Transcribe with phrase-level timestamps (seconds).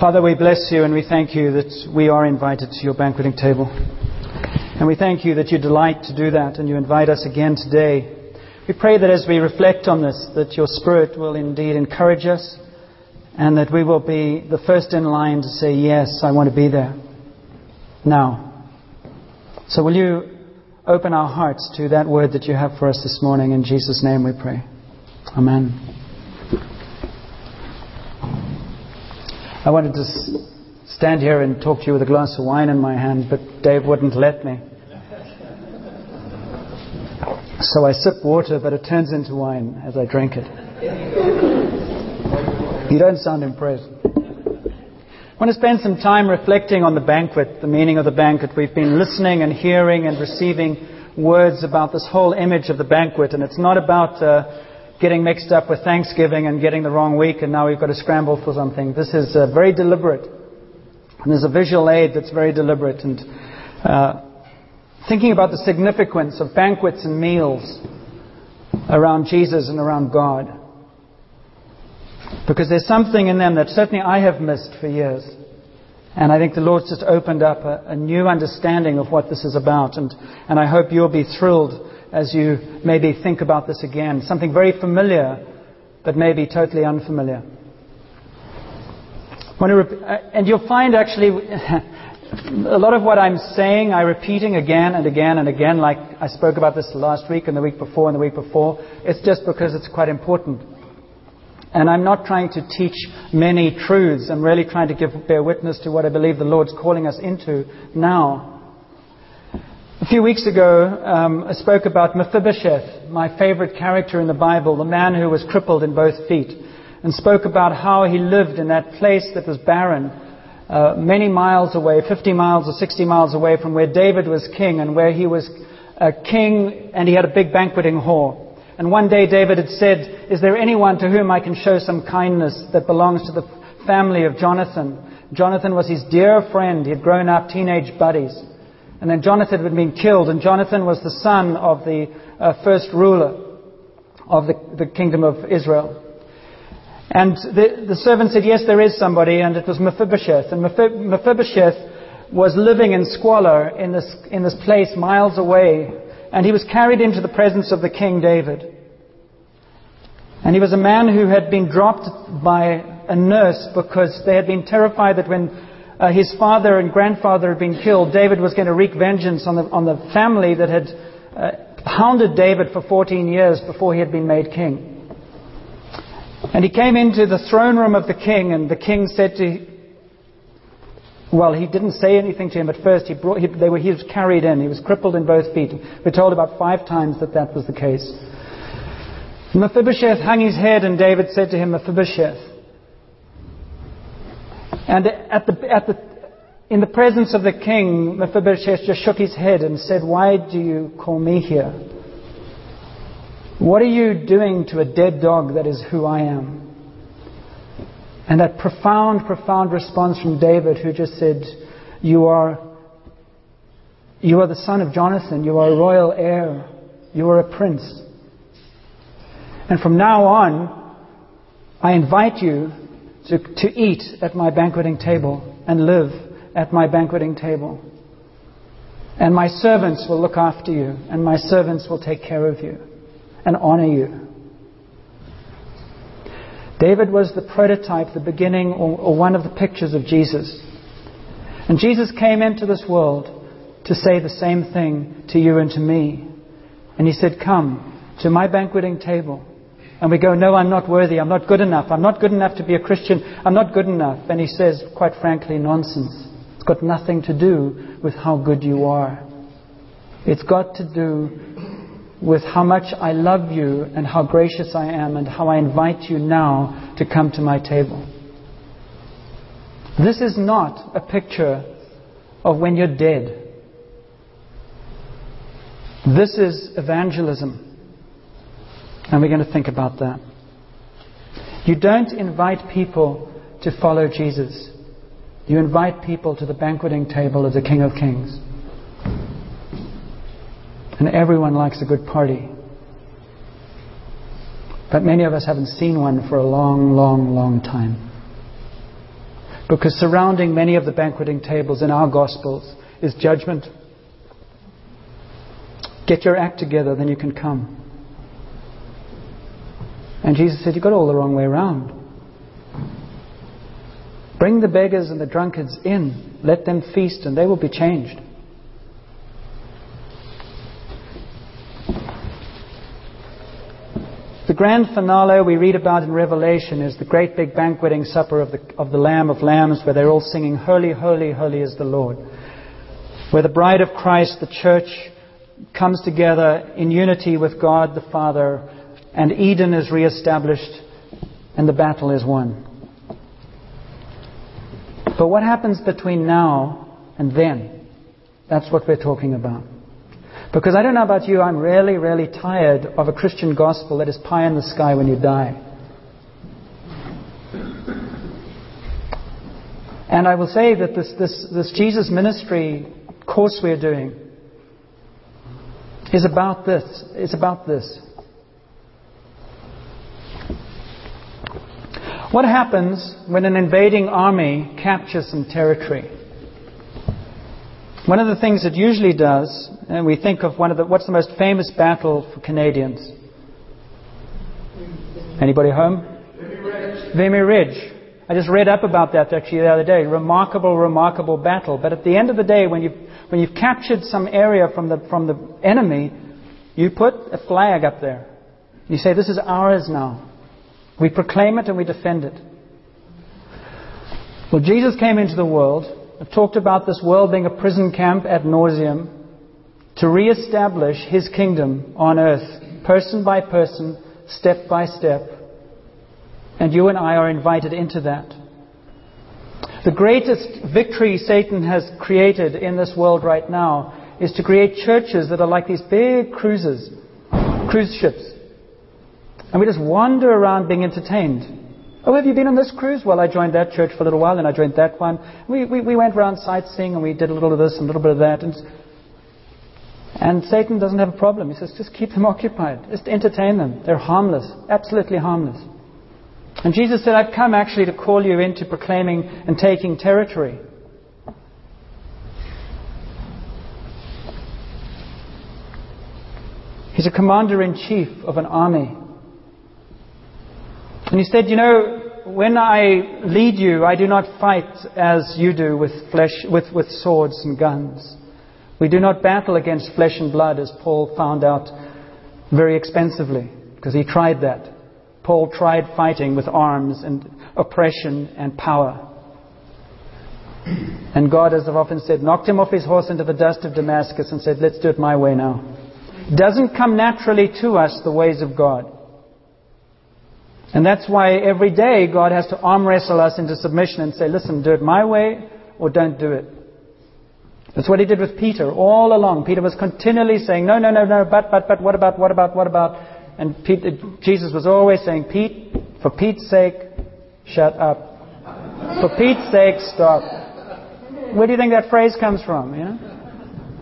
[0.00, 3.34] Father, we bless you and we thank you that we are invited to your banqueting
[3.36, 3.66] table.
[4.78, 7.54] And we thank you that you delight to do that and you invite us again
[7.54, 8.32] today.
[8.66, 12.56] We pray that as we reflect on this, that your Spirit will indeed encourage us
[13.36, 16.56] and that we will be the first in line to say, Yes, I want to
[16.56, 16.94] be there.
[18.02, 18.66] Now.
[19.68, 20.34] So will you
[20.86, 23.52] open our hearts to that word that you have for us this morning?
[23.52, 24.64] In Jesus' name we pray.
[25.36, 25.99] Amen.
[29.62, 30.04] I wanted to
[30.86, 33.40] stand here and talk to you with a glass of wine in my hand, but
[33.62, 34.58] Dave wouldn't let me.
[37.60, 40.46] So I sip water, but it turns into wine as I drink it.
[42.90, 43.84] You don't sound impressed.
[43.84, 48.52] I want to spend some time reflecting on the banquet, the meaning of the banquet.
[48.56, 53.34] We've been listening and hearing and receiving words about this whole image of the banquet,
[53.34, 54.69] and it's not about uh,
[55.00, 57.94] getting mixed up with Thanksgiving and getting the wrong week, and now we've got to
[57.94, 58.92] scramble for something.
[58.92, 60.24] This is uh, very deliberate.
[60.24, 63.02] And there's a visual aid that's very deliberate.
[63.02, 63.20] And
[63.84, 64.22] uh,
[65.08, 67.80] thinking about the significance of banquets and meals
[68.90, 70.58] around Jesus and around God.
[72.46, 75.24] Because there's something in them that certainly I have missed for years.
[76.14, 79.44] And I think the Lord's just opened up a, a new understanding of what this
[79.44, 79.96] is about.
[79.96, 80.12] And,
[80.48, 84.22] and I hope you'll be thrilled as you maybe think about this again.
[84.22, 85.46] Something very familiar,
[86.04, 87.42] but maybe totally unfamiliar.
[89.60, 91.28] Uh, and you'll find actually
[92.30, 96.28] a lot of what I'm saying, I'm repeating again and again and again, like I
[96.28, 98.78] spoke about this last week and the week before and the week before.
[99.04, 100.62] It's just because it's quite important.
[101.72, 102.94] And I'm not trying to teach
[103.32, 104.28] many truths.
[104.30, 107.18] I'm really trying to give, bear witness to what I believe the Lord's calling us
[107.22, 107.64] into
[107.94, 108.59] now.
[110.02, 114.74] A few weeks ago, um, I spoke about Mephibosheth, my favorite character in the Bible,
[114.78, 116.56] the man who was crippled in both feet,
[117.02, 120.06] and spoke about how he lived in that place that was barren,
[120.70, 124.80] uh, many miles away, 50 miles or 60 miles away from where David was king
[124.80, 125.50] and where he was
[125.98, 128.56] a king and he had a big banqueting hall.
[128.78, 132.06] And one day David had said, Is there anyone to whom I can show some
[132.06, 133.46] kindness that belongs to the
[133.86, 134.96] family of Jonathan?
[135.34, 136.86] Jonathan was his dear friend.
[136.86, 138.34] He had grown up teenage buddies.
[139.00, 142.06] And then Jonathan had been killed, and Jonathan was the son of the
[142.38, 143.50] uh, first ruler
[144.26, 146.04] of the, the, kingdom of Israel.
[147.10, 150.52] And the, the servant said, Yes, there is somebody, and it was Mephibosheth.
[150.52, 151.90] And Mephibosheth
[152.30, 155.90] was living in squalor in this, in this place miles away,
[156.32, 158.76] and he was carried into the presence of the king David.
[160.44, 162.08] And he was a man who had been dropped
[162.44, 165.48] by a nurse because they had been terrified that when
[166.00, 169.56] uh, his father and grandfather had been killed, David was going to wreak vengeance on
[169.56, 170.86] the, on the family that had
[171.36, 171.50] uh,
[171.84, 174.96] hounded David for 14 years before he had been made king.
[176.54, 179.66] And he came into the throne room of the king, and the king said to
[181.32, 183.06] well, he didn't say anything to him at first.
[183.06, 184.60] He, brought, he, were, he was carried in.
[184.60, 185.70] He was crippled in both feet.
[186.04, 188.02] We're told about five times that that was the case.
[189.54, 192.49] Mephibosheth hung his head, and David said to him, Mephibosheth.
[194.72, 196.10] And at the, at the,
[196.68, 200.58] in the presence of the king, Mephibosheth just shook his head and said, Why do
[200.58, 201.72] you call me here?
[203.58, 206.60] What are you doing to a dead dog that is who I am?
[208.28, 211.42] And that profound, profound response from David, who just said,
[212.00, 212.58] You are,
[214.20, 216.68] you are the son of Jonathan, you are a royal heir,
[217.12, 218.00] you are a prince.
[219.68, 220.96] And from now on,
[221.82, 222.70] I invite you
[223.30, 226.10] to, to eat at my banqueting table and live
[226.54, 227.80] at my banqueting table.
[229.18, 232.78] And my servants will look after you, and my servants will take care of you
[233.44, 234.26] and honor you.
[236.80, 240.60] David was the prototype, the beginning, or, or one of the pictures of Jesus.
[241.68, 243.26] And Jesus came into this world
[243.84, 246.26] to say the same thing to you and to me.
[246.98, 249.46] And he said, Come to my banqueting table
[250.00, 251.20] and we go, No, I'm not worthy.
[251.20, 251.90] I'm not good enough.
[251.90, 253.22] I'm not good enough to be a Christian.
[253.44, 254.30] I'm not good enough.
[254.30, 256.26] And he says, quite frankly, nonsense.
[256.54, 259.26] It's got nothing to do with how good you are.
[260.26, 261.30] It's got to do
[262.22, 266.10] with how much I love you and how gracious I am and how I invite
[266.10, 268.06] you now to come to my table.
[269.98, 271.64] This is not a picture
[272.44, 273.48] of when you're dead.
[276.06, 277.69] This is evangelism.
[279.12, 280.20] And we're going to think about that.
[281.66, 283.26] You don't invite people
[283.62, 284.70] to follow Jesus.
[285.46, 288.38] You invite people to the banqueting table of the King of Kings.
[290.98, 292.48] And everyone likes a good party.
[294.92, 298.08] But many of us haven't seen one for a long, long, long time.
[299.68, 303.66] Because surrounding many of the banqueting tables in our Gospels is judgment.
[306.06, 307.79] Get your act together, then you can come.
[310.22, 311.92] And Jesus said, You've got it all the wrong way around.
[314.38, 316.38] Bring the beggars and the drunkards in.
[316.42, 318.20] Let them feast, and they will be changed.
[324.48, 328.50] The grand finale we read about in Revelation is the great big banqueting supper of
[328.50, 331.84] the, of the Lamb of Lambs, where they're all singing, Holy, holy, holy is the
[331.84, 332.16] Lord.
[333.30, 334.88] Where the bride of Christ, the church,
[335.78, 338.68] comes together in unity with God the Father,
[339.14, 340.72] and Eden is reestablished,
[341.56, 342.66] and the battle is won.
[345.18, 347.86] But what happens between now and then?
[348.48, 349.64] That's what we're talking about.
[350.52, 354.08] Because I don't know about you, I'm really, really tired of a Christian gospel that
[354.08, 355.66] is pie in the sky when you die.
[360.08, 362.92] And I will say that this, this, this Jesus ministry
[363.26, 364.12] course we're doing
[366.12, 367.04] is about this.
[367.14, 368.00] It's about this.
[372.32, 376.08] What happens when an invading army captures some territory?
[378.06, 381.06] One of the things it usually does, and we think of one of the, what's
[381.06, 383.00] the most famous battle for Canadians?
[385.42, 386.06] Anybody home?
[387.16, 387.92] Vimy Ridge.
[388.28, 390.06] I just read up about that actually the other day.
[390.06, 391.78] Remarkable, remarkable battle.
[391.78, 394.88] But at the end of the day, when you've, when you've captured some area from
[394.88, 396.12] the, from the enemy,
[396.76, 398.24] you put a flag up there.
[398.86, 400.29] You say, This is ours now.
[401.00, 402.34] We proclaim it and we defend it.
[404.52, 408.26] Well, Jesus came into the world I've talked about this world being a prison camp
[408.26, 409.08] at nauseum
[409.96, 413.96] to re-establish His kingdom on earth, person by person,
[414.28, 415.22] step by step.
[416.58, 418.34] And you and I are invited into that.
[419.86, 425.30] The greatest victory Satan has created in this world right now is to create churches
[425.30, 426.90] that are like these big cruises,
[427.70, 428.22] cruise ships.
[429.52, 431.60] And we just wander around being entertained.
[432.04, 433.02] Oh, have you been on this cruise?
[433.04, 435.18] Well, I joined that church for a little while, and I joined that one.
[435.48, 437.86] We, we, we went around sightseeing, and we did a little of this and a
[437.86, 438.42] little bit of that.
[438.42, 438.54] And,
[440.14, 441.50] and Satan doesn't have a problem.
[441.50, 442.86] He says, just keep them occupied.
[442.90, 443.82] Just entertain them.
[443.84, 444.50] They're harmless.
[444.70, 445.60] Absolutely harmless.
[446.64, 450.58] And Jesus said, I've come actually to call you into proclaiming and taking territory.
[456.94, 458.99] He's a commander in chief of an army.
[461.10, 465.52] And he said, You know, when I lead you, I do not fight as you
[465.52, 468.16] do with, flesh, with, with swords and guns.
[468.80, 471.68] We do not battle against flesh and blood, as Paul found out
[472.52, 474.72] very expensively, because he tried that.
[475.22, 479.06] Paul tried fighting with arms and oppression and power.
[480.64, 483.74] And God, as I've often said, knocked him off his horse into the dust of
[483.74, 485.76] Damascus and said, Let's do it my way now.
[486.34, 488.99] Doesn't come naturally to us the ways of God.
[490.72, 494.28] And that's why every day God has to arm wrestle us into submission and say,
[494.28, 496.44] listen, do it my way or don't do it.
[497.74, 499.44] That's what he did with Peter all along.
[499.44, 502.54] Peter was continually saying, no, no, no, no, but, but, but, what about, what about,
[502.54, 502.96] what about?
[503.38, 503.90] And Peter,
[504.22, 506.74] Jesus was always saying, Pete, for Pete's sake,
[507.46, 507.98] shut up.
[509.00, 510.22] For Pete's sake, stop.
[511.34, 512.74] Where do you think that phrase comes from?
[512.74, 512.98] You know?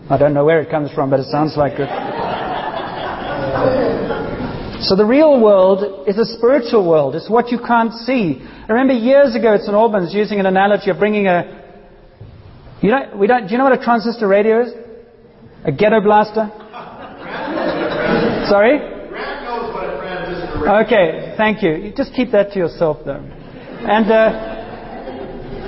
[0.09, 1.89] I don't know where it comes from, but it sounds like it.
[4.81, 7.15] So the real world is a spiritual world.
[7.15, 8.39] It's what you can't see.
[8.41, 9.73] I remember years ago at St.
[9.73, 11.57] Albans using an analogy of bringing a.
[12.81, 14.73] You know, we don't, do you know what a transistor radio is?
[15.65, 16.49] A ghetto blaster?
[18.49, 18.79] Sorry?
[20.85, 21.71] Okay, thank you.
[21.75, 21.93] you.
[21.95, 23.19] Just keep that to yourself, though.
[23.19, 24.11] And.
[24.11, 24.58] Uh,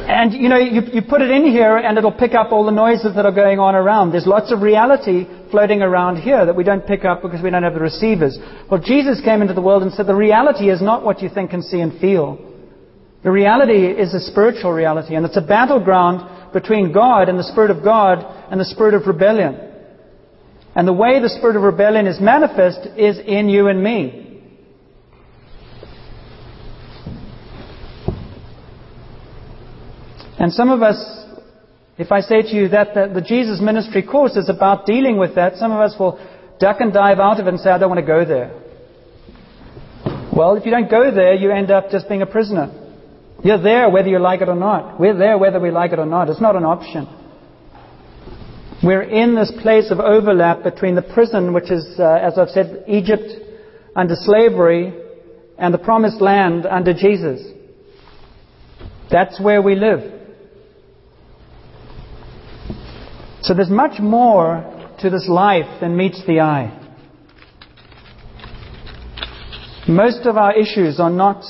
[0.08, 2.72] and you know, you, you put it in here and it'll pick up all the
[2.72, 4.12] noises that are going on around.
[4.12, 7.64] There's lots of reality floating around here that we don't pick up because we don't
[7.64, 8.38] have the receivers.
[8.70, 11.54] Well, Jesus came into the world and said the reality is not what you think
[11.54, 12.40] and see and feel.
[13.24, 17.72] The reality is a spiritual reality and it's a battleground between God and the Spirit
[17.72, 19.70] of God and the Spirit of rebellion.
[20.76, 24.31] And the way the Spirit of rebellion is manifest is in you and me.
[30.42, 30.98] And some of us,
[32.00, 35.36] if I say to you that the, the, Jesus ministry course is about dealing with
[35.36, 36.20] that, some of us will
[36.60, 38.50] duck and dive out of it and say, I don't want to go there.
[40.36, 42.72] Well, if you don't go there, you end up just being a prisoner.
[43.44, 45.00] You're there whether you like it or not.
[45.00, 46.28] We're there whether we like it or not.
[46.28, 47.06] It's not an option.
[48.82, 52.86] We're in this place of overlap between the prison, which is, uh, as I've said,
[52.88, 53.30] Egypt
[53.96, 54.92] under slavery,
[55.60, 57.48] and the promised land under Jesus.
[59.12, 60.21] That's where we live.
[63.42, 66.78] So there's much more to this life than meets the eye.
[69.88, 71.44] Most of our issues are not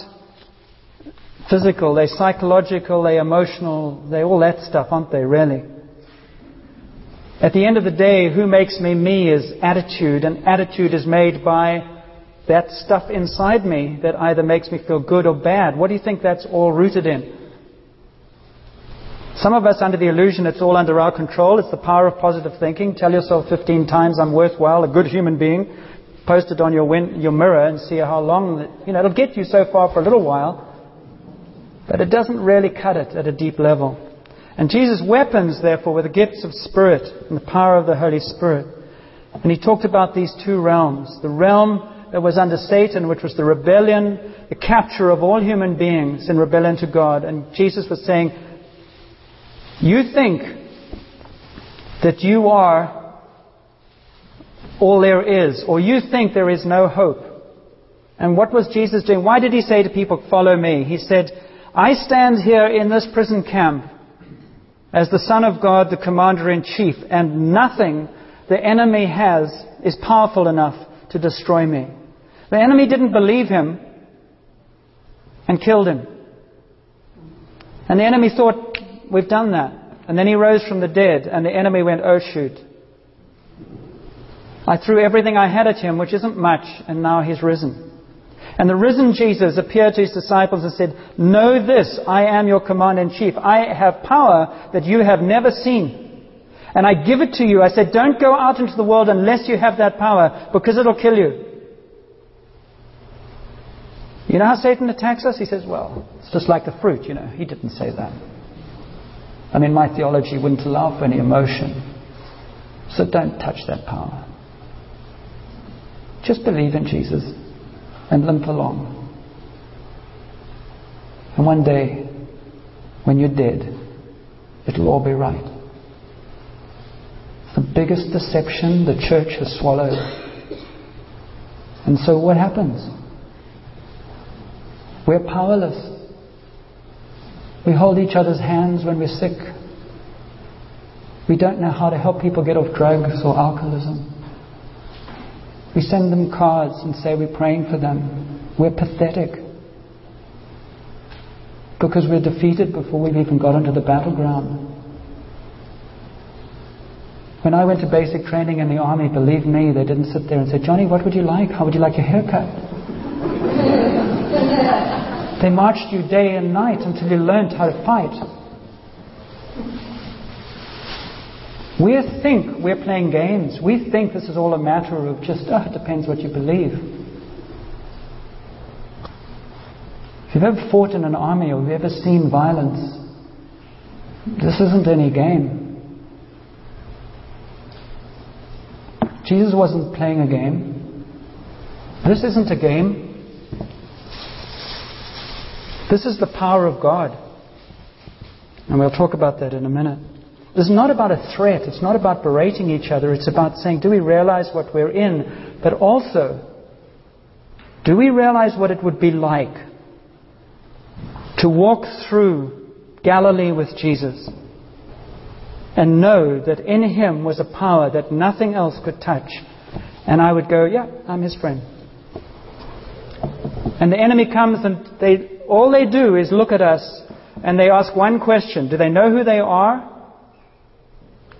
[1.50, 5.64] physical, they're psychological, they're emotional, they're all that stuff, aren't they, really?
[7.42, 11.06] At the end of the day, who makes me me is attitude, and attitude is
[11.06, 12.04] made by
[12.48, 15.76] that stuff inside me that either makes me feel good or bad.
[15.76, 17.41] What do you think that's all rooted in?
[19.42, 21.58] Some of us under the illusion it's all under our control.
[21.58, 22.94] It's the power of positive thinking.
[22.94, 25.66] Tell yourself 15 times I'm worthwhile, a good human being.
[26.28, 29.36] Post it on your, win- your mirror and see how long, you know, it'll get
[29.36, 30.68] you so far for a little while.
[31.90, 33.98] But it doesn't really cut it at a deep level.
[34.60, 38.20] And Jesus' weapons, therefore, were the gifts of Spirit and the power of the Holy
[38.20, 38.68] Spirit.
[39.34, 41.18] And he talked about these two realms.
[41.24, 45.80] The realm that was under Satan, which was the rebellion, the capture of all human
[45.80, 47.24] beings in rebellion to God.
[47.24, 48.50] And Jesus was saying,
[49.82, 50.42] you think
[52.04, 53.20] that you are
[54.80, 57.20] all there is, or you think there is no hope.
[58.18, 59.24] And what was Jesus doing?
[59.24, 60.84] Why did he say to people, Follow me?
[60.84, 61.32] He said,
[61.74, 63.86] I stand here in this prison camp
[64.94, 68.10] as the Son of God, the Commander in Chief, and nothing
[68.50, 69.50] the enemy has
[69.84, 70.76] is powerful enough
[71.12, 71.88] to destroy me.
[72.50, 73.80] The enemy didn't believe him
[75.48, 76.06] and killed him.
[77.88, 78.71] And the enemy thought,
[79.12, 79.74] We've done that.
[80.08, 82.58] And then he rose from the dead, and the enemy went, Oh, shoot.
[84.68, 87.90] I threw everything I had at him, which isn't much, and now he's risen.
[88.58, 92.60] And the risen Jesus appeared to his disciples and said, Know this, I am your
[92.60, 93.36] commander in chief.
[93.38, 96.30] I have power that you have never seen.
[96.74, 97.62] And I give it to you.
[97.62, 101.00] I said, Don't go out into the world unless you have that power, because it'll
[101.00, 101.46] kill you.
[104.28, 105.38] You know how Satan attacks us?
[105.38, 107.28] He says, Well, it's just like the fruit, you know.
[107.28, 108.31] He didn't say that.
[109.54, 111.88] I mean, my theology wouldn't allow for any emotion.
[112.96, 114.28] So don't touch that power.
[116.24, 117.24] Just believe in Jesus
[118.10, 118.98] and limp along.
[121.38, 122.08] And one day,
[123.06, 123.62] when you're dead,
[124.68, 125.44] it'll all be right.
[127.56, 129.98] The biggest deception the church has swallowed.
[131.86, 132.88] And so what happens?
[135.08, 135.91] We're powerless.
[137.66, 139.38] We hold each other's hands when we're sick.
[141.30, 144.08] We don't know how to help people get off drugs or alcoholism.
[145.76, 148.56] We send them cards and say we're praying for them.
[148.60, 149.40] We're pathetic.
[151.80, 154.68] Because we're defeated before we've even got onto the battleground.
[157.44, 160.40] When I went to basic training in the army, believe me, they didn't sit there
[160.40, 161.50] and say, Johnny, what would you like?
[161.50, 162.46] How would you like your haircut?
[165.42, 168.14] They marched you day and night until you learned how to fight.
[171.82, 173.60] We think we're playing games.
[173.64, 176.74] We think this is all a matter of just, oh, it depends what you believe.
[180.28, 182.80] If you've ever fought in an army or you've ever seen violence,
[184.28, 185.58] this isn't any game.
[189.26, 191.06] Jesus wasn't playing a game.
[192.06, 193.11] This isn't a game.
[195.92, 197.12] This is the power of God.
[198.70, 200.00] And we'll talk about that in a minute.
[200.56, 201.64] This is not about a threat.
[201.64, 203.14] It's not about berating each other.
[203.14, 205.60] It's about saying, do we realize what we're in?
[205.62, 206.48] But also,
[207.84, 209.54] do we realize what it would be like
[211.40, 212.70] to walk through
[213.04, 214.30] Galilee with Jesus
[215.76, 219.30] and know that in Him was a power that nothing else could touch?
[220.08, 221.62] And I would go, yeah, I'm His friend.
[223.82, 226.82] And the enemy comes and they, all they do is look at us
[227.44, 228.70] and they ask one question.
[228.70, 229.86] Do they know who they are?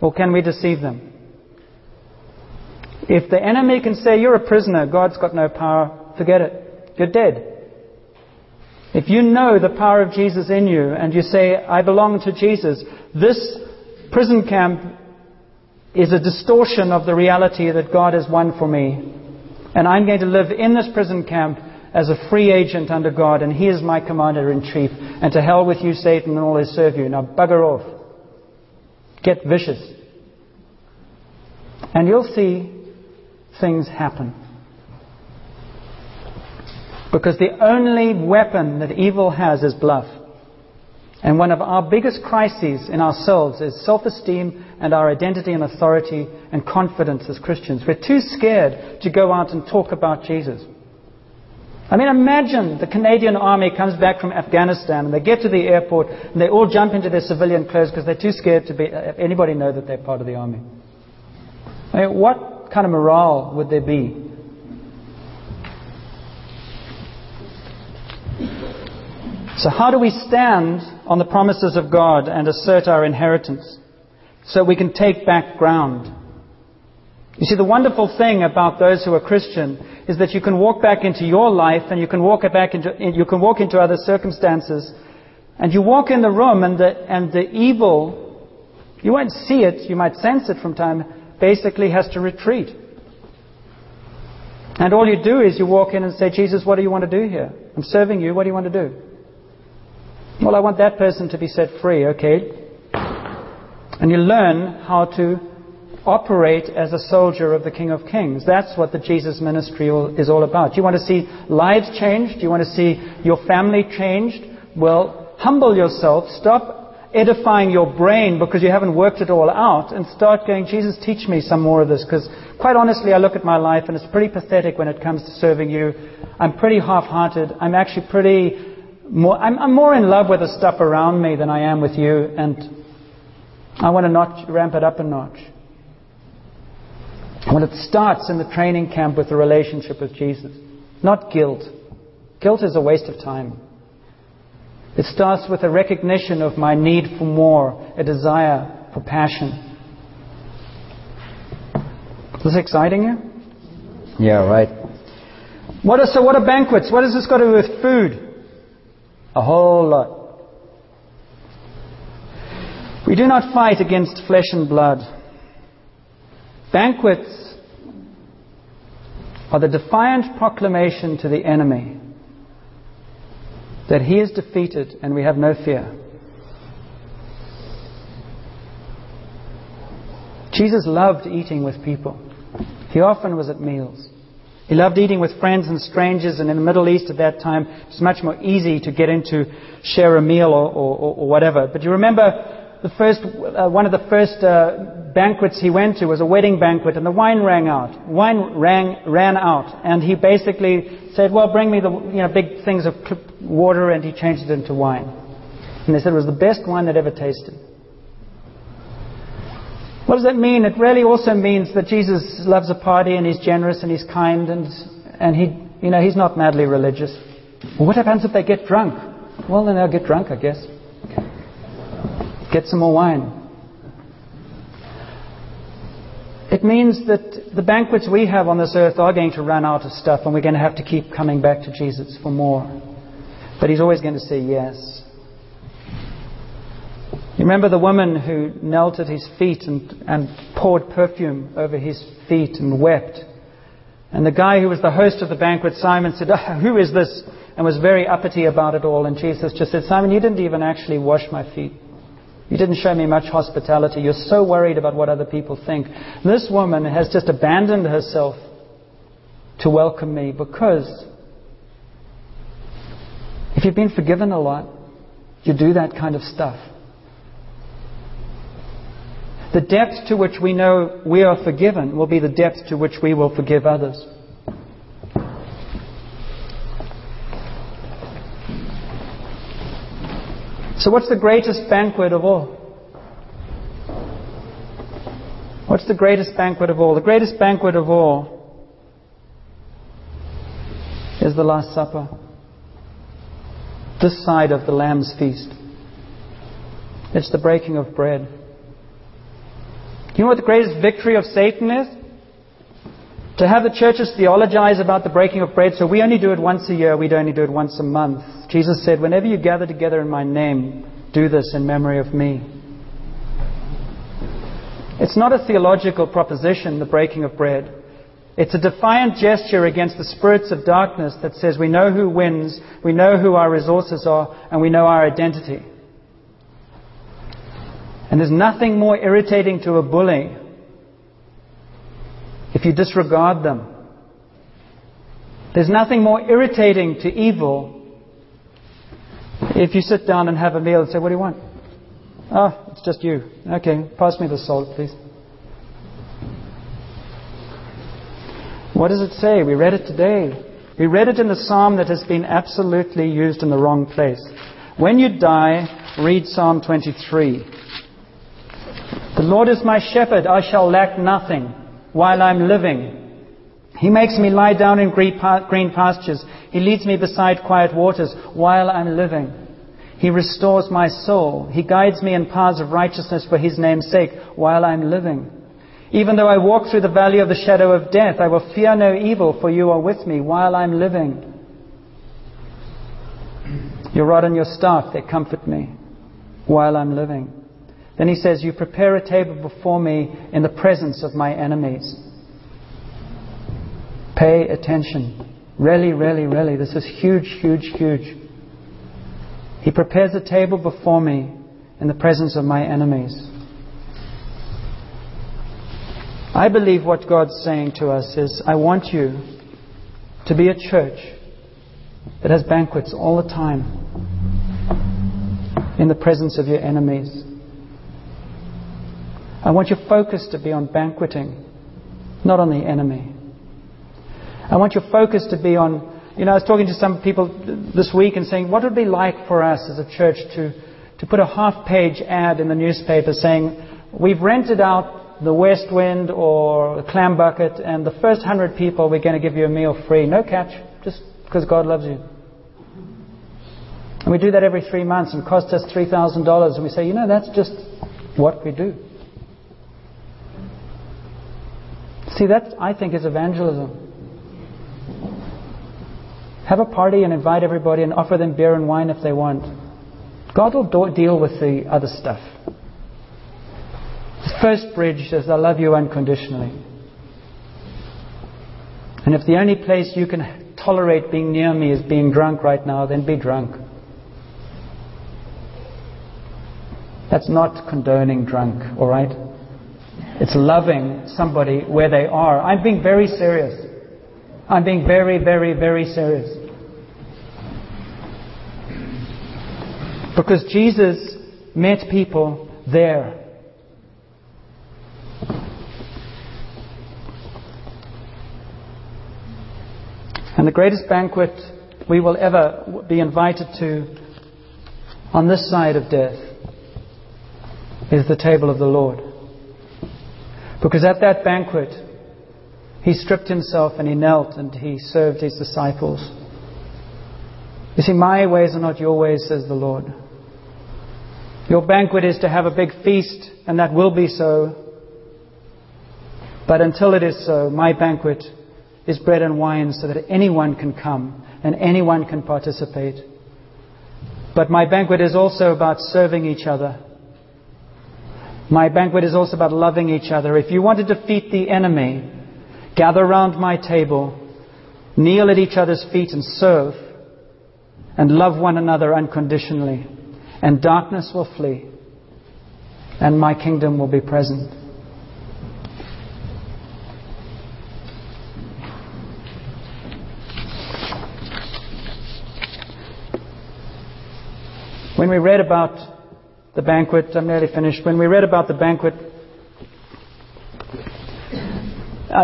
[0.02, 1.14] Or can we deceive them?
[3.04, 6.94] If the enemy can say, You're a prisoner, God's got no power, forget it.
[6.98, 7.48] You're dead.
[8.94, 12.34] If you know the power of Jesus in you and you say, I belong to
[12.34, 12.84] Jesus,
[13.16, 13.58] this
[14.12, 14.82] prison camp
[15.96, 19.14] is a distortion of the reality that God has won for me.
[19.74, 21.60] And I'm going to live in this prison camp
[21.94, 24.92] as a free agent under God, and He is my commander in chief.
[24.92, 27.10] And to hell with you, Satan, and all who serve you.
[27.10, 28.02] Now bugger off.
[29.24, 29.82] Get vicious.
[31.94, 32.72] And you'll see
[33.60, 34.34] things happen.
[37.12, 40.06] Because the only weapon that evil has is bluff.
[41.24, 45.64] And one of our biggest crises in ourselves is self esteem and our identity and
[45.64, 47.84] authority and confidence as Christians.
[47.86, 50.64] We're too scared to go out and talk about Jesus.
[51.92, 55.68] I mean, imagine the Canadian Army comes back from Afghanistan and they get to the
[55.68, 58.86] airport and they all jump into their civilian clothes because they're too scared to be,
[58.86, 60.62] uh, uh, anybody know that they're part of the Army.
[61.92, 64.16] I mean, what kind of morale would there be?
[69.58, 73.78] So, how do we stand on the promises of God and assert our inheritance
[74.46, 76.21] so we can take back ground?
[77.38, 80.82] You see, the wonderful thing about those who are Christian is that you can walk
[80.82, 83.96] back into your life and you can walk back into, you can walk into other
[83.98, 84.92] circumstances
[85.58, 88.48] and you walk in the room and the, and the evil,
[89.02, 91.04] you won't see it, you might sense it from time,
[91.40, 92.76] basically has to retreat.
[94.76, 97.10] And all you do is you walk in and say, Jesus, what do you want
[97.10, 97.52] to do here?
[97.78, 98.96] I'm serving you, what do you want to do?
[100.42, 102.52] Well, I want that person to be set free, okay?
[102.94, 105.51] And you learn how to
[106.06, 108.44] operate as a soldier of the King of Kings.
[108.46, 110.76] That's what the Jesus ministry is all about.
[110.76, 112.42] You want to see lives changed?
[112.42, 114.44] You want to see your family changed?
[114.76, 116.30] Well, humble yourself.
[116.40, 116.82] Stop
[117.14, 121.28] edifying your brain because you haven't worked it all out and start going, Jesus, teach
[121.28, 122.04] me some more of this.
[122.04, 122.28] Because
[122.60, 125.32] quite honestly, I look at my life and it's pretty pathetic when it comes to
[125.32, 125.94] serving you.
[126.40, 127.52] I'm pretty half hearted.
[127.60, 128.76] I'm actually pretty
[129.10, 131.98] more, I'm, I'm more in love with the stuff around me than I am with
[131.98, 132.34] you.
[132.38, 132.86] And
[133.76, 135.38] I want to notch, ramp it up a notch.
[137.48, 140.52] Well, it starts in the training camp with the relationship with Jesus,
[141.02, 141.64] not guilt.
[142.40, 143.60] Guilt is a waste of time.
[144.98, 149.70] It starts with a recognition of my need for more, a desire for passion.
[152.38, 153.18] Is this exciting you?
[154.20, 154.70] Yeah, right.
[155.84, 156.92] What are, so what are banquets?
[156.92, 158.36] What has this got to do with food?
[159.36, 160.20] A whole lot.
[163.08, 165.21] We do not fight against flesh and blood
[166.72, 167.56] Banquets
[169.52, 172.00] are the defiant proclamation to the enemy
[173.90, 175.98] that he is defeated and we have no fear.
[180.54, 182.18] Jesus loved eating with people.
[182.92, 184.08] He often was at meals.
[184.68, 187.68] He loved eating with friends and strangers, and in the Middle East at that time,
[187.68, 189.46] it was much more easy to get into
[189.84, 191.68] share a meal or, or, or whatever.
[191.68, 196.08] But you remember the first, uh, one of the first uh, banquets he went to
[196.08, 198.08] was a wedding banquet, and the wine ran out.
[198.08, 202.66] Wine ran, ran out, and he basically said, "Well, bring me the you know big
[202.66, 202.96] things of
[203.42, 205.06] water," and he changed it into wine.
[205.86, 207.54] And they said it was the best wine they'd ever tasted.
[210.08, 210.66] What does that mean?
[210.66, 214.50] It really also means that Jesus loves a party and he's generous and he's kind
[214.50, 214.68] and
[215.20, 217.16] and he you know he's not madly religious.
[217.78, 218.96] Well, what happens if they get drunk?
[219.48, 220.66] Well, then they'll get drunk, I guess.
[222.52, 223.38] Get some more wine.
[226.52, 229.84] It means that the banquets we have on this earth are going to run out
[229.84, 232.66] of stuff and we're going to have to keep coming back to Jesus for more.
[233.62, 235.02] But He's always going to say yes.
[237.38, 242.04] You remember the woman who knelt at His feet and, and poured perfume over His
[242.28, 243.20] feet and wept?
[244.12, 246.94] And the guy who was the host of the banquet, Simon, said, oh, Who is
[246.94, 247.24] this?
[247.56, 249.06] and was very uppity about it all.
[249.06, 251.74] And Jesus just said, Simon, you didn't even actually wash my feet.
[252.52, 254.02] You didn't show me much hospitality.
[254.02, 255.88] You're so worried about what other people think.
[256.26, 258.36] This woman has just abandoned herself
[259.62, 261.06] to welcome me because
[263.56, 264.68] if you've been forgiven a lot,
[265.44, 266.60] you do that kind of stuff.
[269.54, 272.96] The depth to which we know we are forgiven will be the depth to which
[273.02, 274.06] we will forgive others.
[280.82, 282.58] So, what's the greatest banquet of all?
[285.68, 286.96] What's the greatest banquet of all?
[286.96, 288.68] The greatest banquet of all
[291.22, 292.10] is the Last Supper.
[294.02, 295.50] This side of the Lamb's feast.
[297.14, 298.28] It's the breaking of bread.
[300.16, 302.01] You know what the greatest victory of Satan is?
[303.38, 306.40] To have the churches theologize about the breaking of bread, so we only do it
[306.40, 308.24] once a year, we only do it once a month.
[308.50, 312.42] Jesus said, Whenever you gather together in my name, do this in memory of me.
[315.00, 317.74] It's not a theological proposition, the breaking of bread.
[318.38, 322.60] It's a defiant gesture against the spirits of darkness that says we know who wins,
[322.84, 325.66] we know who our resources are, and we know our identity.
[328.10, 330.38] And there's nothing more irritating to a bully
[332.54, 333.68] if you disregard them.
[335.54, 337.78] There's nothing more irritating to evil
[339.42, 341.38] if you sit down and have a meal and say, What do you want?
[342.32, 343.24] Oh, it's just you.
[343.46, 344.94] Okay, pass me the salt, please.
[348.74, 349.44] What does it say?
[349.44, 350.48] We read it today.
[350.80, 354.22] We read it in the psalm that has been absolutely used in the wrong place.
[354.78, 357.46] When you die, read Psalm 23.
[359.18, 361.54] The Lord is my shepherd, I shall lack nothing
[361.94, 362.98] while I'm living.
[363.78, 366.24] He makes me lie down in green pastures.
[366.52, 369.34] He leads me beside quiet waters while I'm living.
[369.98, 371.48] He restores my soul.
[371.52, 375.30] He guides me in paths of righteousness for His name's sake while I'm living.
[375.92, 378.76] Even though I walk through the valley of the shadow of death, I will fear
[378.76, 381.28] no evil, for you are with me while I'm living.
[383.94, 385.70] Your rod and your staff, they comfort me
[386.46, 387.41] while I'm living.
[388.02, 391.96] Then he says, You prepare a table before me in the presence of my enemies.
[394.18, 395.38] Pay attention.
[395.60, 396.56] Really, really, really.
[396.56, 398.18] This is huge, huge, huge.
[399.62, 401.32] He prepares a table before me
[401.80, 403.14] in the presence of my enemies.
[406.34, 409.12] I believe what God's saying to us is I want you
[410.26, 410.98] to be a church
[412.24, 413.62] that has banquets all the time
[415.78, 417.26] in the presence of your enemies.
[419.44, 421.46] I want your focus to be on banqueting,
[422.24, 423.16] not on the enemy.
[424.50, 427.28] I want your focus to be on, you know, I was talking to some people
[427.74, 430.54] this week and saying, what would it be like for us as a church to,
[431.00, 433.58] to put a half page ad in the newspaper saying,
[433.98, 438.90] we've rented out the West Wind or the Clam Bucket, and the first hundred people
[438.90, 440.06] we're going to give you a meal free.
[440.06, 440.52] No catch,
[440.84, 442.00] just because God loves you.
[444.02, 446.56] And we do that every three months and it costs us $3,000.
[446.56, 447.54] And we say, you know, that's just
[448.18, 448.74] what we do.
[452.22, 453.72] See, that I think is evangelism.
[456.48, 459.42] Have a party and invite everybody and offer them beer and wine if they want.
[460.36, 462.20] God will deal with the other stuff.
[462.46, 466.52] The first bridge says, I love you unconditionally.
[469.04, 472.64] And if the only place you can tolerate being near me is being drunk right
[472.68, 473.56] now, then be drunk.
[477.10, 479.31] That's not condoning drunk, alright?
[480.22, 482.40] It's loving somebody where they are.
[482.40, 483.60] I'm being very serious.
[484.48, 486.30] I'm being very, very, very serious.
[490.16, 491.16] Because Jesus
[491.56, 493.18] met people there.
[500.38, 501.32] And the greatest banquet
[501.90, 503.98] we will ever be invited to
[505.14, 506.14] on this side of death
[507.92, 509.11] is the table of the Lord.
[510.62, 511.70] Because at that banquet,
[512.84, 516.00] he stripped himself and he knelt and he served his disciples.
[517.78, 519.86] You see, my ways are not your ways, says the Lord.
[521.50, 524.56] Your banquet is to have a big feast, and that will be so.
[526.48, 528.24] But until it is so, my banquet
[528.88, 533.04] is bread and wine so that anyone can come and anyone can participate.
[534.36, 536.80] But my banquet is also about serving each other.
[538.52, 540.38] My banquet is also about loving each other.
[540.38, 542.12] If you want to defeat the enemy,
[542.76, 544.30] gather round my table,
[544.98, 546.74] kneel at each other's feet and serve,
[547.98, 549.88] and love one another unconditionally,
[550.42, 551.64] and darkness will flee,
[553.00, 554.52] and my kingdom will be present.
[564.98, 566.01] When we read about
[566.56, 567.86] the banquet, I'm nearly finished.
[567.86, 568.94] When we read about the banquet,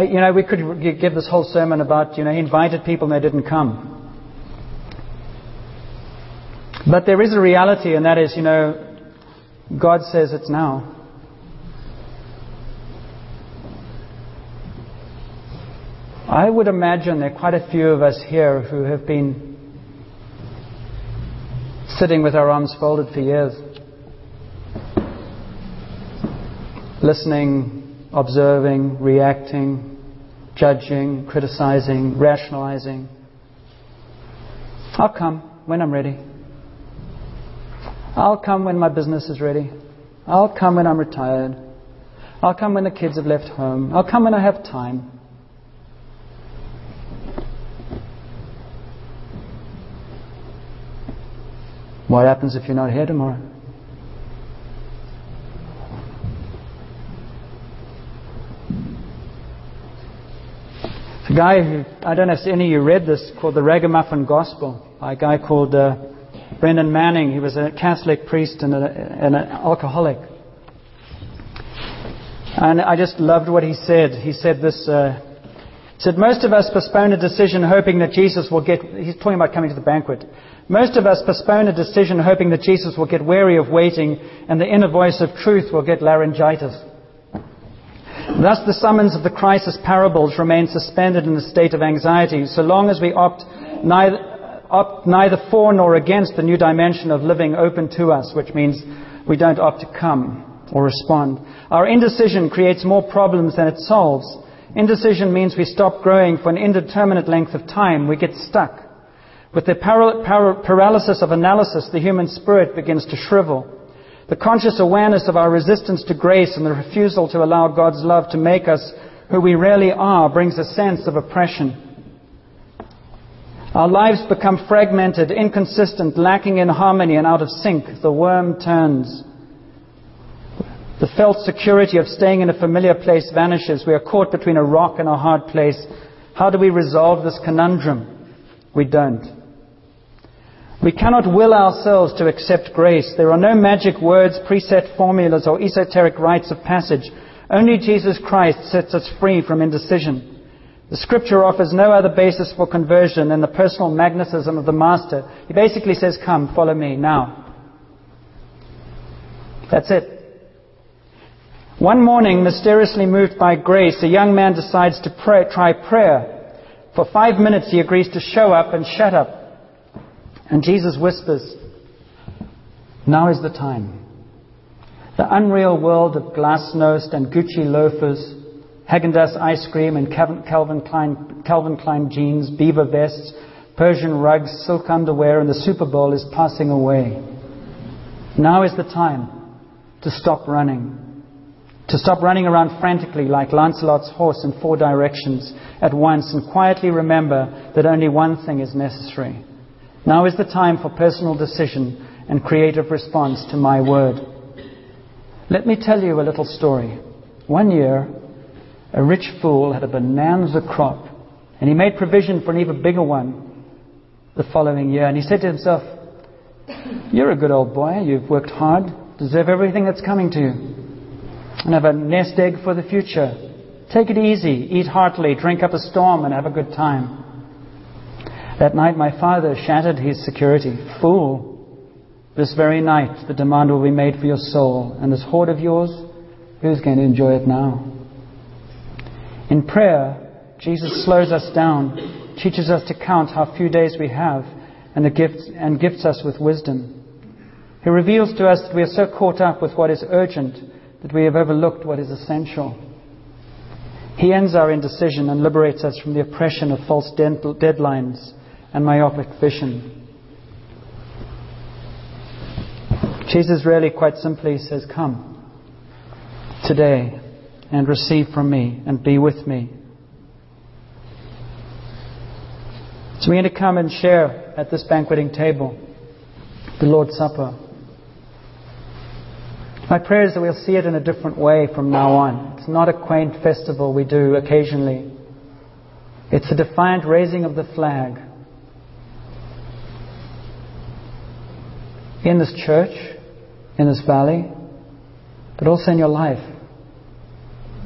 [0.10, 3.24] you know, we could give this whole sermon about, you know, he invited people and
[3.24, 3.94] they didn't come.
[6.90, 8.98] But there is a reality, and that is, you know,
[9.80, 10.94] God says it's now.
[16.30, 19.58] I would imagine there are quite a few of us here who have been
[21.98, 23.54] sitting with our arms folded for years,
[27.02, 29.98] listening, observing, reacting,
[30.56, 33.08] judging, criticizing, rationalizing.
[34.98, 36.18] I'll come when I'm ready.
[38.16, 39.70] I'll come when my business is ready.
[40.26, 41.56] I'll come when I'm retired.
[42.42, 43.96] I'll come when the kids have left home.
[43.96, 45.12] I'll come when I have time.
[52.08, 53.47] What happens if you're not here tomorrow?
[61.30, 64.26] A guy who, I don't know if any of you read this, called The Ragamuffin
[64.26, 65.98] Gospel, by a guy called uh,
[66.60, 67.34] Brennan Manning.
[67.34, 70.18] He was a Catholic priest and, a, and an alcoholic.
[72.56, 74.12] And I just loved what he said.
[74.24, 75.22] He said this uh,
[76.00, 79.54] said, Most of us postpone a decision hoping that Jesus will get, he's talking about
[79.54, 80.24] coming to the banquet.
[80.70, 84.62] Most of us postpone a decision hoping that Jesus will get weary of waiting and
[84.62, 86.76] the inner voice of truth will get laryngitis.
[88.36, 92.62] Thus, the summons of the crisis parables remain suspended in a state of anxiety so
[92.62, 93.44] long as we opt
[93.84, 94.20] neither,
[94.70, 98.84] opt neither for nor against the new dimension of living open to us, which means
[99.28, 101.40] we don't opt to come or respond.
[101.72, 104.28] Our indecision creates more problems than it solves.
[104.76, 108.08] Indecision means we stop growing for an indeterminate length of time.
[108.08, 108.84] We get stuck.
[109.56, 109.76] With the
[110.66, 113.74] paralysis of analysis, the human spirit begins to shrivel.
[114.30, 118.30] The conscious awareness of our resistance to grace and the refusal to allow God's love
[118.32, 118.92] to make us
[119.32, 121.84] who we really are brings a sense of oppression.
[123.74, 127.86] Our lives become fragmented, inconsistent, lacking in harmony, and out of sync.
[128.02, 129.24] The worm turns.
[131.00, 133.86] The felt security of staying in a familiar place vanishes.
[133.86, 135.80] We are caught between a rock and a hard place.
[136.34, 138.34] How do we resolve this conundrum?
[138.74, 139.37] We don't.
[140.84, 143.14] We cannot will ourselves to accept grace.
[143.18, 147.10] There are no magic words, preset formulas, or esoteric rites of passage.
[147.50, 150.46] Only Jesus Christ sets us free from indecision.
[150.90, 155.30] The scripture offers no other basis for conversion than the personal magnetism of the Master.
[155.48, 157.56] He basically says, Come, follow me now.
[159.72, 160.18] That's it.
[161.80, 166.56] One morning, mysteriously moved by grace, a young man decides to pray, try prayer.
[166.96, 169.47] For five minutes, he agrees to show up and shut up.
[170.50, 171.56] And Jesus whispers,
[173.06, 174.06] Now is the time.
[175.18, 178.34] The unreal world of glasnost and Gucci loafers,
[178.90, 183.34] Haagen-Dazs ice cream and Calvin Klein, Calvin Klein jeans, beaver vests,
[183.76, 187.22] Persian rugs, silk underwear, and the Super Bowl is passing away.
[188.38, 189.60] Now is the time
[190.04, 191.24] to stop running.
[191.90, 196.90] To stop running around frantically like Lancelot's horse in four directions at once and quietly
[196.90, 199.44] remember that only one thing is necessary
[200.08, 204.16] now is the time for personal decision and creative response to my word.
[205.50, 206.98] Let me tell you a little story.
[207.46, 208.08] One year,
[208.94, 211.14] a rich fool had a bonanza crop,
[211.60, 213.66] and he made provision for an even bigger one
[214.38, 215.08] the following year.
[215.08, 215.84] And he said to himself,
[217.12, 218.00] You're a good old boy.
[218.00, 218.86] You've worked hard,
[219.20, 220.52] deserve everything that's coming to you,
[221.66, 223.34] and have a nest egg for the future.
[223.92, 227.27] Take it easy, eat heartily, drink up a storm, and have a good time.
[228.60, 230.76] That night my father shattered his security.
[231.00, 231.58] Fool!
[232.36, 235.60] This very night the demand will be made for your soul, and this hoard of
[235.60, 235.92] yours,
[236.62, 237.94] who's going to enjoy it now?
[239.52, 244.44] In prayer, Jesus slows us down, teaches us to count how few days we have,
[244.96, 247.04] and, gifts, and gifts us with wisdom.
[247.84, 250.58] He reveals to us that we are so caught up with what is urgent
[251.04, 252.76] that we have overlooked what is essential.
[254.18, 258.34] He ends our indecision and liberates us from the oppression of false deadlines
[258.74, 260.08] and myopic vision.
[263.30, 265.34] Jesus really quite simply says, Come
[266.66, 267.20] today
[267.72, 269.70] and receive from me and be with me.
[273.20, 275.78] So we're going to come and share at this banqueting table
[276.80, 277.58] the Lord's Supper.
[279.90, 282.58] My prayer is that we'll see it in a different way from now on.
[282.60, 285.12] It's not a quaint festival we do occasionally.
[286.32, 288.27] It's a defiant raising of the flag
[292.28, 292.92] in this church,
[293.80, 294.52] in this valley,
[295.58, 296.44] but also in your life.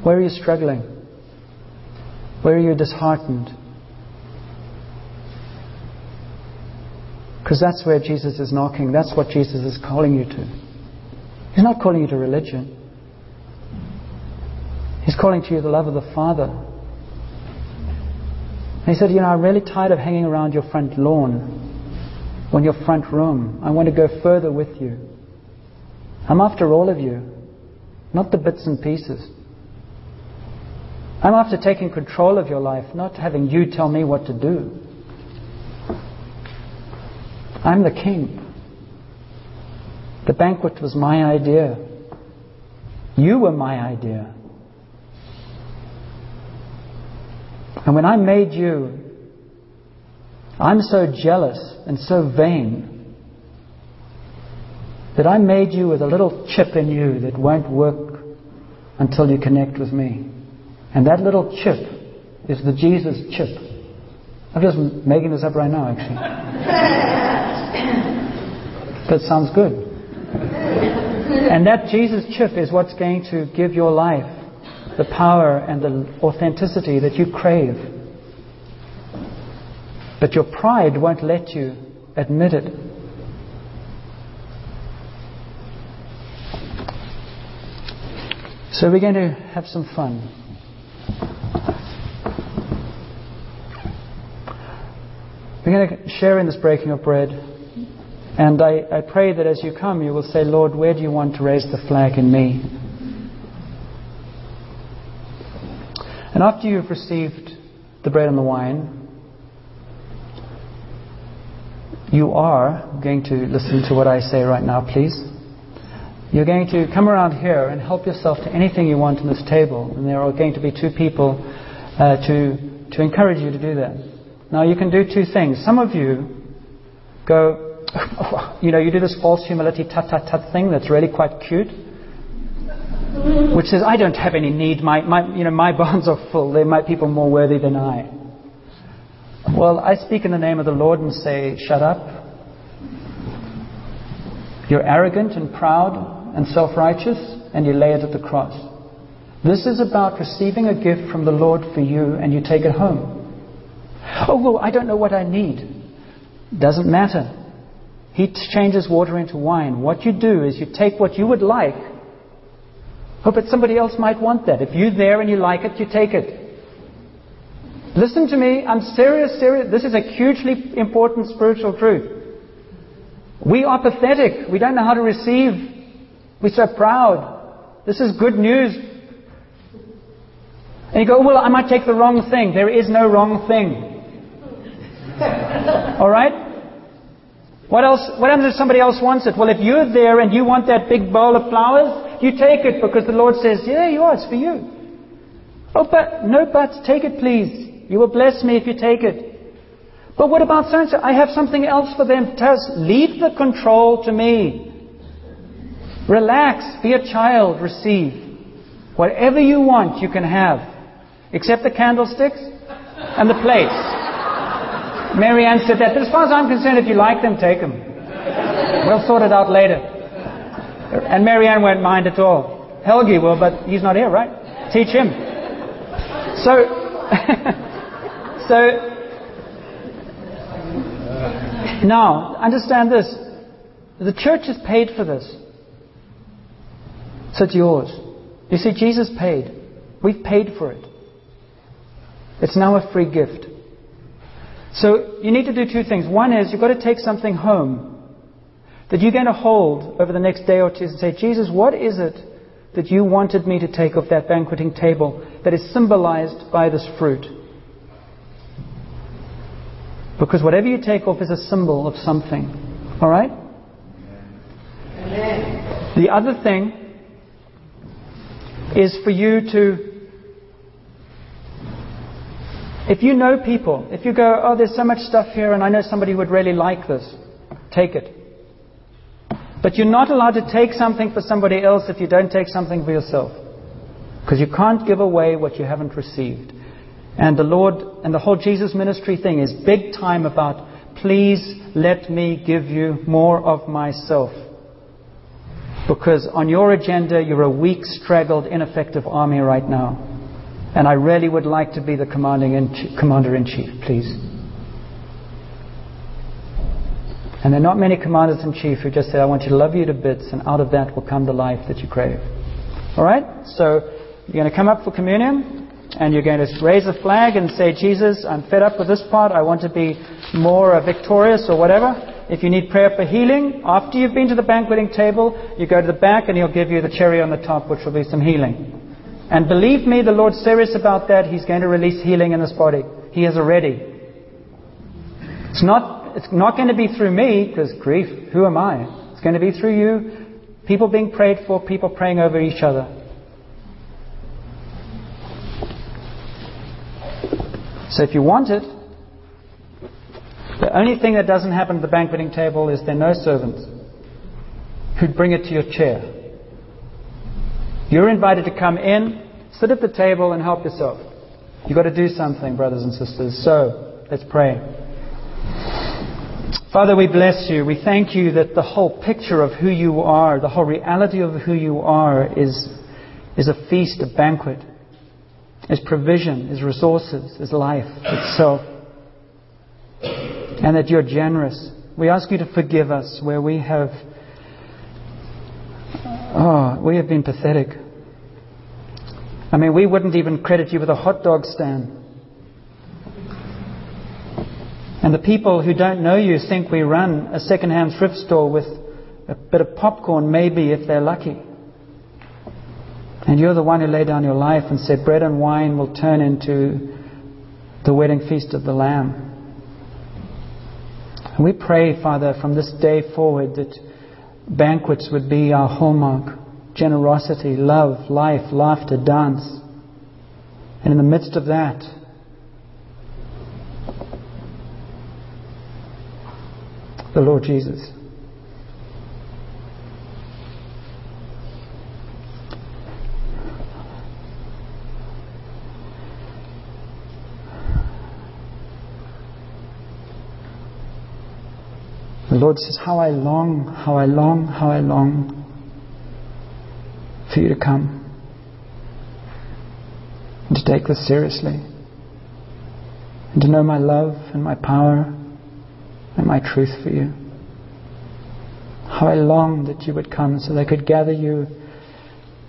[0.02, 0.80] Where are you struggling?
[2.42, 3.50] Where are you disheartened?
[7.42, 8.90] Because that's where Jesus is knocking.
[8.90, 10.44] That's what Jesus is calling you to.
[11.54, 12.78] He's not calling you to religion.
[15.04, 16.50] He's calling to you the love of the Father.
[18.80, 21.71] And he said, You know, I'm really tired of hanging around your front lawn
[22.52, 23.60] on your front room.
[23.62, 24.98] I want to go further with you.
[26.28, 27.22] I'm after all of you,
[28.12, 29.26] not the bits and pieces.
[31.22, 34.78] I'm after taking control of your life, not having you tell me what to do.
[37.64, 38.38] I'm the king.
[40.26, 41.76] The banquet was my idea.
[43.16, 44.34] You were my idea.
[47.84, 49.01] And when I made you,
[50.62, 53.16] I'm so jealous and so vain
[55.16, 58.20] that I made you with a little chip in you that won't work
[59.00, 60.30] until you connect with me.
[60.94, 61.80] And that little chip
[62.48, 63.48] is the Jesus chip.
[64.54, 66.14] I'm just making this up right now, actually.
[69.10, 69.72] that sounds good.
[70.32, 74.30] And that Jesus chip is what's going to give your life
[74.96, 77.91] the power and the authenticity that you crave
[80.22, 81.74] But your pride won't let you
[82.14, 82.72] admit it.
[88.70, 90.20] So we're going to have some fun.
[95.66, 97.30] We're going to share in this breaking of bread.
[98.38, 101.10] And I, I pray that as you come, you will say, Lord, where do you
[101.10, 102.62] want to raise the flag in me?
[106.32, 107.50] And after you've received
[108.04, 109.01] the bread and the wine,
[112.12, 115.16] you are going to listen to what I say right now, please.
[116.30, 119.42] You're going to come around here and help yourself to anything you want on this
[119.48, 119.90] table.
[119.96, 121.40] And there are going to be two people
[121.98, 123.96] uh, to, to encourage you to do that.
[124.52, 125.64] Now, you can do two things.
[125.64, 126.28] Some of you
[127.26, 127.82] go,
[128.62, 131.68] you know, you do this false humility tut tut tut thing that's really quite cute,
[133.56, 134.82] which says, I don't have any need.
[134.82, 136.52] My, my, you know, my barns are full.
[136.52, 138.21] There might be people more worthy than I.
[139.56, 142.24] Well, I speak in the name of the Lord and say, shut up.
[144.70, 147.18] You're arrogant and proud and self righteous,
[147.52, 148.54] and you lay it at the cross.
[149.44, 152.72] This is about receiving a gift from the Lord for you, and you take it
[152.72, 153.18] home.
[154.26, 155.84] Oh, well, I don't know what I need.
[156.58, 157.38] Doesn't matter.
[158.14, 159.80] He changes water into wine.
[159.80, 161.74] What you do is you take what you would like.
[163.24, 164.62] Oh, but somebody else might want that.
[164.62, 166.41] If you're there and you like it, you take it.
[167.94, 168.64] Listen to me.
[168.66, 169.70] I'm serious, serious.
[169.70, 172.22] This is a hugely important spiritual truth.
[173.44, 174.48] We are pathetic.
[174.50, 175.52] We don't know how to receive.
[176.40, 177.82] We're so proud.
[177.86, 178.74] This is good news.
[180.92, 182.54] And you go, well, I might take the wrong thing.
[182.54, 183.88] There is no wrong thing.
[185.98, 186.50] All right?
[187.68, 188.10] What else?
[188.18, 189.34] What happens if somebody else wants it?
[189.36, 192.82] Well, if you're there and you want that big bowl of flowers, you take it
[192.82, 194.12] because the Lord says, "Yeah, you are.
[194.12, 194.68] It's for you."
[195.74, 196.76] Oh, but no buts.
[196.86, 197.71] Take it, please.
[197.92, 199.36] You will bless me if you take it.
[200.16, 200.96] But what about so?
[200.96, 202.36] I have something else for them.
[202.38, 204.72] Tess, leave the control to me.
[206.08, 206.64] Relax.
[206.82, 207.60] Be a child.
[207.60, 208.14] Receive.
[208.96, 210.60] Whatever you want, you can have.
[211.34, 213.76] Except the candlesticks and the plates.
[215.20, 215.92] Marianne said that.
[215.92, 217.76] But as far as I'm concerned, if you like them, take them.
[218.88, 219.76] We'll sort it out later.
[221.12, 222.80] And Marianne won't mind at all.
[222.86, 224.32] Helgi will, but he's not here, right?
[224.72, 225.12] Teach him.
[226.40, 226.80] So,
[228.48, 228.98] so
[231.84, 233.14] now understand this:
[233.98, 235.24] the church has paid for this,
[237.34, 237.90] so it's yours.
[238.50, 239.50] You see, Jesus paid.
[240.02, 240.84] We've paid for it.
[242.40, 243.46] It's now a free gift.
[244.74, 246.06] So you need to do two things.
[246.08, 247.88] One is you've got to take something home
[248.90, 251.72] that you're going to hold over the next day or two and say, Jesus, what
[251.74, 252.16] is it
[252.74, 256.86] that you wanted me to take off that banqueting table that is symbolized by this
[256.98, 257.24] fruit?
[260.22, 262.44] Because whatever you take off is a symbol of something.
[263.02, 263.30] All right?
[265.96, 266.70] The other thing
[268.76, 269.90] is for you to
[272.88, 275.68] if you know people, if you go, oh, there's so much stuff here and I
[275.68, 277.14] know somebody who would really like this,
[277.72, 278.14] take it.
[279.60, 282.84] But you're not allowed to take something for somebody else if you don't take something
[282.84, 283.32] for yourself.
[284.22, 286.52] Because you can't give away what you haven't received.
[287.18, 292.10] And the Lord and the whole Jesus ministry thing is big time about please let
[292.10, 294.30] me give you more of myself.
[295.88, 300.08] Because on your agenda, you're a weak, straggled, ineffective army right now.
[300.74, 304.06] And I really would like to be the commanding in, commander in chief, please.
[307.44, 309.56] And there are not many commanders in chief who just say, I want you to
[309.56, 312.20] love you to bits, and out of that will come the life that you crave.
[312.96, 313.24] All right?
[313.56, 313.80] So
[314.28, 315.61] you're going to come up for communion,
[315.98, 319.02] and you're going to raise a flag and say, Jesus, I'm fed up with this
[319.10, 319.32] part.
[319.32, 320.00] I want to be
[320.34, 321.94] more uh, victorious or whatever.
[322.30, 325.80] If you need prayer for healing, after you've been to the banqueting table, you go
[325.80, 328.04] to the back and he'll give you the cherry on the top, which will be
[328.04, 328.78] some healing.
[329.30, 331.26] And believe me, the Lord's serious about that.
[331.26, 332.82] He's going to release healing in this body.
[333.12, 333.80] He has already.
[335.50, 339.12] It's not, it's not going to be through me, because grief, who am I?
[339.12, 343.01] It's going to be through you, people being prayed for, people praying over each other.
[347.92, 348.62] So if you want it,
[350.60, 353.66] the only thing that doesn't happen at the banqueting table is there are no servants
[354.98, 356.00] who'd bring it to your chair.
[357.90, 359.28] You're invited to come in,
[359.60, 361.00] sit at the table, and help yourself.
[361.68, 363.44] You've got to do something, brothers and sisters.
[363.44, 364.56] So, let's pray.
[366.72, 367.66] Father, we bless you.
[367.66, 371.42] We thank you that the whole picture of who you are, the whole reality of
[371.42, 372.68] who you are, is,
[373.36, 374.64] is a feast, a banquet,
[375.70, 378.60] is provision, is resources, is life itself.
[380.62, 381.70] and that you're generous.
[381.96, 383.90] We ask you to forgive us where we have,
[386.34, 387.68] oh, we have been pathetic.
[389.50, 391.98] I mean, we wouldn't even credit you with a hot dog stand.
[395.02, 398.66] And the people who don't know you think we run a second-hand thrift store with
[399.28, 401.42] a bit of popcorn, maybe if they're lucky.
[403.26, 405.94] And you're the one who laid down your life and said, Bread and wine will
[405.94, 406.98] turn into
[407.84, 409.28] the wedding feast of the Lamb.
[411.36, 413.78] And we pray, Father, from this day forward that
[414.48, 416.38] banquets would be our hallmark
[416.74, 419.42] generosity, love, life, laughter, dance.
[420.82, 421.80] And in the midst of that,
[427.14, 427.92] the Lord Jesus.
[442.42, 445.38] Lord says, How I long, how I long, how I long
[447.32, 448.00] for you to come
[450.48, 451.54] and to take this seriously
[453.32, 455.14] and to know my love and my power
[456.16, 457.12] and my truth for you.
[458.88, 461.46] How I long that you would come so that I could gather you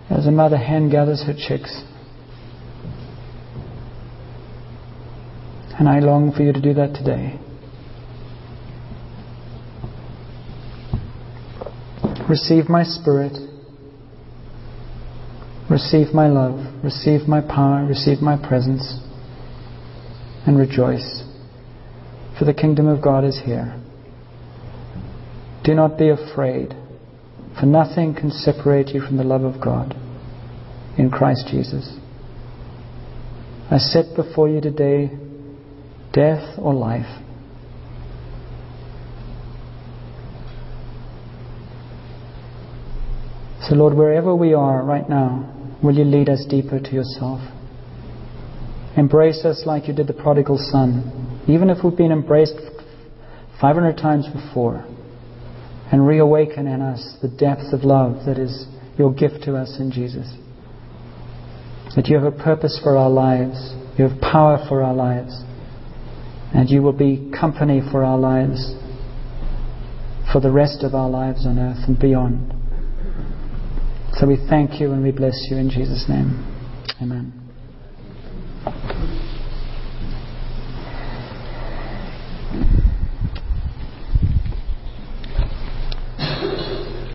[0.10, 1.84] as a mother hen gathers her chicks.
[5.78, 7.39] And I long for you to do that today.
[12.34, 13.38] Receive my spirit.
[15.70, 16.84] Receive my love.
[16.84, 17.86] Receive my power.
[17.86, 19.00] Receive my presence.
[20.48, 21.22] And rejoice
[22.40, 23.80] for the kingdom of God is here.
[25.64, 26.74] Do not be afraid,
[27.60, 29.96] for nothing can separate you from the love of God
[30.98, 32.00] in Christ Jesus.
[33.70, 35.12] I set before you today
[36.12, 37.23] death or life.
[43.68, 47.39] So, Lord, wherever we are right now, will you lead us deeper to yourself?
[48.97, 52.55] Embrace us like you did the prodigal son even if we've been embraced
[53.59, 54.86] 500 times before,
[55.91, 58.66] and reawaken in us the depth of love that is
[58.97, 60.28] your gift to us in Jesus.
[61.95, 65.43] That you have a purpose for our lives, you have power for our lives,
[66.53, 68.76] and you will be company for our lives
[70.32, 72.62] for the rest of our lives on earth and beyond.
[74.20, 76.45] So we thank you and we bless you in Jesus' name.
[77.01, 77.34] Amen.